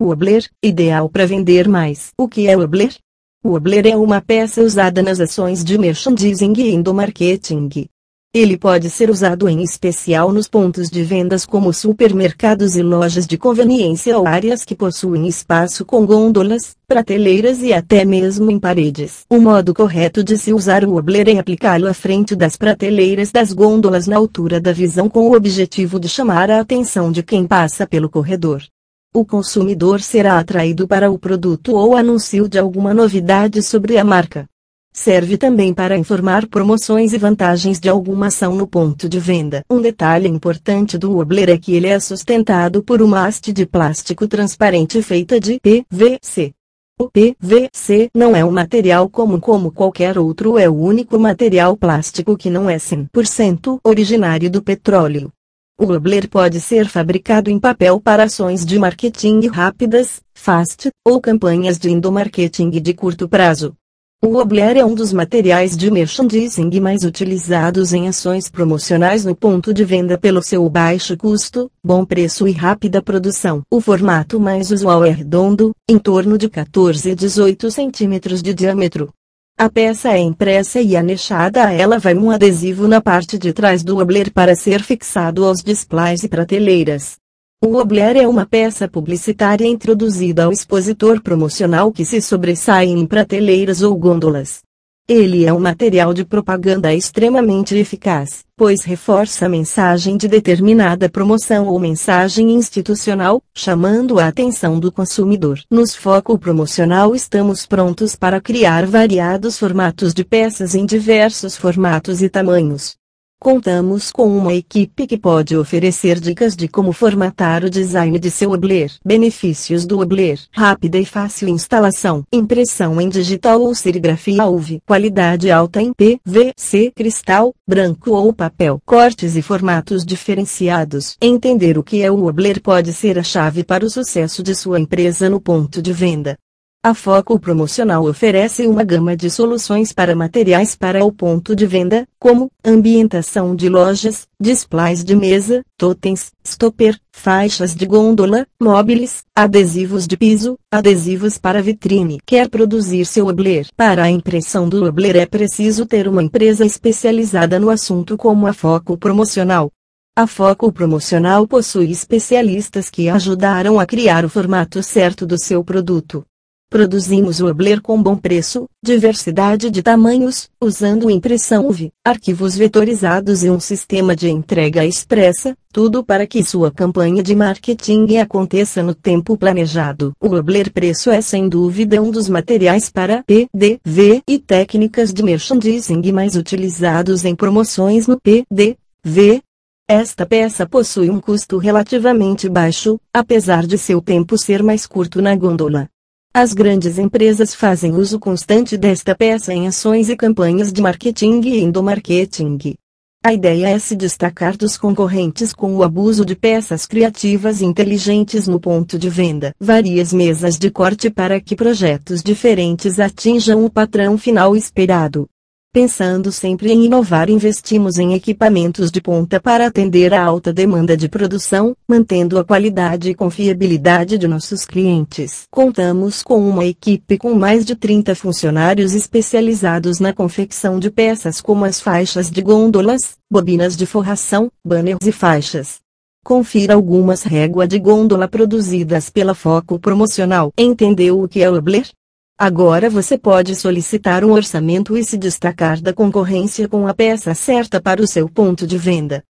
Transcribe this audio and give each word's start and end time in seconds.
Wobbler, 0.00 0.48
ideal 0.62 1.08
para 1.08 1.26
vender 1.26 1.66
mais. 1.66 2.10
O 2.16 2.28
que 2.28 2.46
é 2.46 2.56
Wobbler? 2.56 2.94
Wobbler 3.44 3.84
é 3.84 3.96
uma 3.96 4.20
peça 4.20 4.62
usada 4.62 5.02
nas 5.02 5.18
ações 5.18 5.64
de 5.64 5.76
merchandising 5.76 6.52
e 6.56 6.70
endomarketing. 6.70 7.88
Ele 8.32 8.56
pode 8.56 8.90
ser 8.90 9.10
usado 9.10 9.48
em 9.48 9.60
especial 9.60 10.32
nos 10.32 10.46
pontos 10.46 10.88
de 10.88 11.02
vendas 11.02 11.44
como 11.44 11.72
supermercados 11.72 12.76
e 12.76 12.82
lojas 12.82 13.26
de 13.26 13.36
conveniência 13.36 14.16
ou 14.16 14.24
áreas 14.24 14.64
que 14.64 14.76
possuem 14.76 15.26
espaço 15.26 15.84
com 15.84 16.06
gôndolas, 16.06 16.76
prateleiras 16.86 17.60
e 17.60 17.72
até 17.72 18.04
mesmo 18.04 18.52
em 18.52 18.58
paredes. 18.60 19.24
O 19.28 19.40
modo 19.40 19.74
correto 19.74 20.22
de 20.22 20.38
se 20.38 20.52
usar 20.52 20.84
o 20.84 20.92
wobbler 20.92 21.28
é 21.28 21.38
aplicá-lo 21.40 21.88
à 21.88 21.94
frente 21.94 22.36
das 22.36 22.54
prateleiras 22.54 23.32
das 23.32 23.52
gôndolas 23.52 24.06
na 24.06 24.16
altura 24.16 24.60
da 24.60 24.70
visão 24.70 25.08
com 25.08 25.28
o 25.28 25.34
objetivo 25.34 25.98
de 25.98 26.08
chamar 26.08 26.52
a 26.52 26.60
atenção 26.60 27.10
de 27.10 27.24
quem 27.24 27.48
passa 27.48 27.84
pelo 27.84 28.08
corredor 28.08 28.62
o 29.14 29.24
consumidor 29.24 30.00
será 30.00 30.38
atraído 30.38 30.86
para 30.86 31.10
o 31.10 31.18
produto 31.18 31.74
ou 31.74 31.96
anúncio 31.96 32.48
de 32.48 32.58
alguma 32.58 32.92
novidade 32.92 33.62
sobre 33.62 33.96
a 33.96 34.04
marca. 34.04 34.46
Serve 34.92 35.38
também 35.38 35.72
para 35.72 35.96
informar 35.96 36.46
promoções 36.46 37.12
e 37.12 37.18
vantagens 37.18 37.78
de 37.78 37.88
alguma 37.88 38.26
ação 38.26 38.54
no 38.54 38.66
ponto 38.66 39.08
de 39.08 39.18
venda. 39.18 39.62
Um 39.70 39.80
detalhe 39.80 40.28
importante 40.28 40.98
do 40.98 41.12
Wobbler 41.12 41.50
é 41.50 41.58
que 41.58 41.74
ele 41.74 41.86
é 41.86 41.98
sustentado 42.00 42.82
por 42.82 43.00
uma 43.00 43.26
haste 43.26 43.52
de 43.52 43.64
plástico 43.64 44.26
transparente 44.26 45.00
feita 45.02 45.40
de 45.40 45.60
PVC. 45.60 46.52
O 47.00 47.08
PVC 47.08 48.10
não 48.12 48.34
é 48.34 48.44
um 48.44 48.50
material 48.50 49.08
comum 49.08 49.38
como 49.38 49.70
qualquer 49.70 50.18
outro, 50.18 50.58
é 50.58 50.68
o 50.68 50.74
único 50.74 51.16
material 51.16 51.76
plástico 51.76 52.36
que 52.36 52.50
não 52.50 52.68
é 52.68 52.76
100% 52.76 53.78
originário 53.84 54.50
do 54.50 54.60
petróleo. 54.60 55.32
O 55.80 55.86
Wobbler 55.86 56.28
pode 56.28 56.60
ser 56.60 56.88
fabricado 56.88 57.48
em 57.48 57.60
papel 57.60 58.00
para 58.00 58.24
ações 58.24 58.66
de 58.66 58.76
marketing 58.80 59.46
rápidas, 59.46 60.20
fast, 60.34 60.90
ou 61.06 61.20
campanhas 61.20 61.78
de 61.78 61.88
endomarketing 61.88 62.68
de 62.68 62.92
curto 62.92 63.28
prazo. 63.28 63.76
O 64.20 64.26
Wobbler 64.26 64.76
é 64.76 64.84
um 64.84 64.92
dos 64.92 65.12
materiais 65.12 65.76
de 65.76 65.88
merchandising 65.88 66.80
mais 66.80 67.04
utilizados 67.04 67.92
em 67.92 68.08
ações 68.08 68.50
promocionais 68.50 69.24
no 69.24 69.36
ponto 69.36 69.72
de 69.72 69.84
venda 69.84 70.18
pelo 70.18 70.42
seu 70.42 70.68
baixo 70.68 71.16
custo, 71.16 71.70
bom 71.80 72.04
preço 72.04 72.48
e 72.48 72.50
rápida 72.50 73.00
produção. 73.00 73.62
O 73.70 73.80
formato 73.80 74.40
mais 74.40 74.72
usual 74.72 75.04
é 75.04 75.10
redondo, 75.10 75.70
em 75.88 75.96
torno 75.96 76.36
de 76.36 76.48
14 76.48 77.12
a 77.12 77.14
18 77.14 77.70
centímetros 77.70 78.42
de 78.42 78.52
diâmetro. 78.52 79.12
A 79.60 79.68
peça 79.68 80.12
é 80.12 80.18
impressa 80.18 80.80
e 80.80 80.96
anexada 80.96 81.66
a 81.66 81.72
ela 81.72 81.98
vai 81.98 82.14
um 82.14 82.30
adesivo 82.30 82.86
na 82.86 83.00
parte 83.00 83.36
de 83.36 83.52
trás 83.52 83.82
do 83.82 83.96
wobbler 83.96 84.32
para 84.32 84.54
ser 84.54 84.80
fixado 84.84 85.44
aos 85.44 85.64
displays 85.64 86.22
e 86.22 86.28
prateleiras. 86.28 87.16
O 87.60 87.70
wobbler 87.70 88.16
é 88.16 88.28
uma 88.28 88.46
peça 88.46 88.86
publicitária 88.86 89.66
introduzida 89.66 90.44
ao 90.44 90.52
expositor 90.52 91.20
promocional 91.20 91.90
que 91.90 92.04
se 92.04 92.22
sobressai 92.22 92.86
em 92.86 93.04
prateleiras 93.04 93.82
ou 93.82 93.96
gôndolas. 93.96 94.60
Ele 95.10 95.46
é 95.46 95.52
um 95.54 95.58
material 95.58 96.12
de 96.12 96.22
propaganda 96.22 96.92
extremamente 96.92 97.74
eficaz, 97.74 98.44
pois 98.54 98.84
reforça 98.84 99.46
a 99.46 99.48
mensagem 99.48 100.18
de 100.18 100.28
determinada 100.28 101.08
promoção 101.08 101.66
ou 101.66 101.80
mensagem 101.80 102.50
institucional, 102.50 103.42
chamando 103.54 104.18
a 104.18 104.26
atenção 104.28 104.78
do 104.78 104.92
consumidor. 104.92 105.60
Nos 105.70 105.96
foco 105.96 106.38
promocional 106.38 107.14
estamos 107.14 107.64
prontos 107.64 108.14
para 108.14 108.38
criar 108.38 108.84
variados 108.84 109.58
formatos 109.58 110.12
de 110.12 110.22
peças 110.24 110.74
em 110.74 110.84
diversos 110.84 111.56
formatos 111.56 112.20
e 112.20 112.28
tamanhos. 112.28 112.97
Contamos 113.40 114.10
com 114.10 114.36
uma 114.36 114.52
equipe 114.52 115.06
que 115.06 115.16
pode 115.16 115.56
oferecer 115.56 116.18
dicas 116.18 116.56
de 116.56 116.66
como 116.66 116.92
formatar 116.92 117.64
o 117.64 117.70
design 117.70 118.18
de 118.18 118.32
seu 118.32 118.50
Obler. 118.50 118.90
Benefícios 119.04 119.86
do 119.86 120.00
Obler: 120.00 120.40
rápida 120.50 120.98
e 120.98 121.04
fácil 121.04 121.48
instalação, 121.48 122.24
impressão 122.32 123.00
em 123.00 123.08
digital 123.08 123.60
ou 123.60 123.72
serigrafia 123.76 124.44
UV, 124.44 124.80
qualidade 124.84 125.52
alta 125.52 125.80
em 125.80 125.92
PVC, 125.92 126.90
cristal, 126.92 127.54
branco 127.64 128.10
ou 128.10 128.32
papel, 128.32 128.82
cortes 128.84 129.36
e 129.36 129.40
formatos 129.40 130.04
diferenciados. 130.04 131.16
Entender 131.22 131.78
o 131.78 131.84
que 131.84 132.02
é 132.02 132.10
o 132.10 132.26
Obler 132.26 132.60
pode 132.60 132.92
ser 132.92 133.20
a 133.20 133.22
chave 133.22 133.62
para 133.62 133.84
o 133.84 133.90
sucesso 133.90 134.42
de 134.42 134.52
sua 134.52 134.80
empresa 134.80 135.30
no 135.30 135.40
ponto 135.40 135.80
de 135.80 135.92
venda. 135.92 136.36
A 136.88 136.94
Foco 136.94 137.38
Promocional 137.38 138.06
oferece 138.06 138.66
uma 138.66 138.82
gama 138.82 139.14
de 139.14 139.28
soluções 139.28 139.92
para 139.92 140.16
materiais 140.16 140.74
para 140.74 141.04
o 141.04 141.12
ponto 141.12 141.54
de 141.54 141.66
venda, 141.66 142.08
como 142.18 142.50
ambientação 142.64 143.54
de 143.54 143.68
lojas, 143.68 144.26
displays 144.40 145.04
de 145.04 145.14
mesa, 145.14 145.62
totens, 145.76 146.32
stopper, 146.42 146.98
faixas 147.12 147.74
de 147.74 147.84
gôndola, 147.84 148.46
móveis, 148.58 149.22
adesivos 149.36 150.06
de 150.06 150.16
piso, 150.16 150.58
adesivos 150.72 151.36
para 151.36 151.60
vitrine. 151.60 152.20
Quer 152.24 152.48
produzir 152.48 153.04
seu 153.04 153.26
obler? 153.26 153.66
Para 153.76 154.04
a 154.04 154.10
impressão 154.10 154.66
do 154.66 154.86
obler 154.86 155.16
é 155.16 155.26
preciso 155.26 155.84
ter 155.84 156.08
uma 156.08 156.22
empresa 156.22 156.64
especializada 156.64 157.60
no 157.60 157.68
assunto 157.68 158.16
como 158.16 158.46
a 158.46 158.54
Foco 158.54 158.96
Promocional. 158.96 159.70
A 160.16 160.26
Foco 160.26 160.72
Promocional 160.72 161.46
possui 161.46 161.90
especialistas 161.90 162.88
que 162.88 163.10
ajudaram 163.10 163.78
a 163.78 163.84
criar 163.84 164.24
o 164.24 164.30
formato 164.30 164.82
certo 164.82 165.26
do 165.26 165.38
seu 165.38 165.62
produto. 165.62 166.24
Produzimos 166.70 167.40
o 167.40 167.46
Obler 167.46 167.80
com 167.80 168.02
bom 168.02 168.14
preço, 168.14 168.68
diversidade 168.84 169.70
de 169.70 169.82
tamanhos, 169.82 170.50
usando 170.60 171.10
impressão 171.10 171.66
UV, 171.66 171.90
arquivos 172.04 172.58
vetorizados 172.58 173.42
e 173.42 173.48
um 173.48 173.58
sistema 173.58 174.14
de 174.14 174.28
entrega 174.28 174.84
expressa, 174.84 175.56
tudo 175.72 176.04
para 176.04 176.26
que 176.26 176.44
sua 176.44 176.70
campanha 176.70 177.22
de 177.22 177.34
marketing 177.34 178.18
aconteça 178.18 178.82
no 178.82 178.94
tempo 178.94 179.34
planejado. 179.34 180.12
O 180.20 180.34
Obler 180.34 180.70
preço 180.70 181.10
é 181.10 181.22
sem 181.22 181.48
dúvida 181.48 182.02
um 182.02 182.10
dos 182.10 182.28
materiais 182.28 182.90
para 182.90 183.22
PDV 183.22 184.22
e 184.28 184.38
técnicas 184.38 185.10
de 185.10 185.22
merchandising 185.22 186.12
mais 186.12 186.36
utilizados 186.36 187.24
em 187.24 187.34
promoções 187.34 188.06
no 188.06 188.20
PDV. 188.20 189.40
Esta 189.88 190.26
peça 190.26 190.66
possui 190.66 191.08
um 191.08 191.18
custo 191.18 191.56
relativamente 191.56 192.46
baixo, 192.46 193.00
apesar 193.10 193.66
de 193.66 193.78
seu 193.78 194.02
tempo 194.02 194.36
ser 194.36 194.62
mais 194.62 194.86
curto 194.86 195.22
na 195.22 195.34
gôndola. 195.34 195.88
As 196.34 196.52
grandes 196.52 196.98
empresas 196.98 197.54
fazem 197.54 197.94
uso 197.94 198.18
constante 198.18 198.76
desta 198.76 199.14
peça 199.14 199.52
em 199.52 199.66
ações 199.66 200.08
e 200.08 200.16
campanhas 200.16 200.72
de 200.72 200.80
marketing 200.80 201.40
e 201.40 201.60
endomarketing. 201.60 202.76
A 203.24 203.32
ideia 203.32 203.70
é 203.70 203.78
se 203.78 203.96
destacar 203.96 204.56
dos 204.56 204.76
concorrentes 204.76 205.52
com 205.52 205.74
o 205.74 205.82
abuso 205.82 206.24
de 206.24 206.36
peças 206.36 206.86
criativas 206.86 207.60
inteligentes 207.60 208.46
no 208.46 208.60
ponto 208.60 208.98
de 208.98 209.10
venda. 209.10 209.52
Várias 209.58 210.12
mesas 210.12 210.56
de 210.56 210.70
corte 210.70 211.10
para 211.10 211.40
que 211.40 211.56
projetos 211.56 212.22
diferentes 212.22 213.00
atinjam 213.00 213.64
o 213.64 213.70
patrão 213.70 214.16
final 214.16 214.54
esperado. 214.54 215.28
Pensando 215.70 216.32
sempre 216.32 216.72
em 216.72 216.86
inovar, 216.86 217.28
investimos 217.28 217.98
em 217.98 218.14
equipamentos 218.14 218.90
de 218.90 219.02
ponta 219.02 219.38
para 219.38 219.66
atender 219.66 220.14
a 220.14 220.24
alta 220.24 220.50
demanda 220.50 220.96
de 220.96 221.10
produção, 221.10 221.76
mantendo 221.86 222.38
a 222.38 222.44
qualidade 222.44 223.10
e 223.10 223.14
confiabilidade 223.14 224.16
de 224.16 224.26
nossos 224.26 224.64
clientes. 224.64 225.42
Contamos 225.50 226.22
com 226.22 226.40
uma 226.40 226.64
equipe 226.64 227.18
com 227.18 227.34
mais 227.34 227.66
de 227.66 227.76
30 227.76 228.14
funcionários 228.14 228.94
especializados 228.94 230.00
na 230.00 230.14
confecção 230.14 230.78
de 230.78 230.90
peças 230.90 231.38
como 231.38 231.66
as 231.66 231.78
faixas 231.78 232.30
de 232.30 232.40
gôndolas, 232.40 233.18
bobinas 233.30 233.76
de 233.76 233.84
forração, 233.84 234.50
banners 234.64 235.06
e 235.06 235.12
faixas. 235.12 235.80
Confira 236.24 236.74
algumas 236.74 237.22
réguas 237.22 237.68
de 237.68 237.78
gôndola 237.78 238.26
produzidas 238.26 239.10
pela 239.10 239.34
Foco 239.34 239.78
Promocional. 239.78 240.50
Entendeu 240.56 241.22
o 241.22 241.28
que 241.28 241.42
é 241.42 241.50
o 241.50 241.56
Obler? 241.56 241.86
Agora 242.40 242.88
você 242.88 243.18
pode 243.18 243.56
solicitar 243.56 244.24
um 244.24 244.30
orçamento 244.30 244.96
e 244.96 245.02
se 245.02 245.18
destacar 245.18 245.80
da 245.80 245.92
concorrência 245.92 246.68
com 246.68 246.86
a 246.86 246.94
peça 246.94 247.34
certa 247.34 247.80
para 247.80 248.00
o 248.00 248.06
seu 248.06 248.28
ponto 248.28 248.64
de 248.64 248.78
venda. 248.78 249.24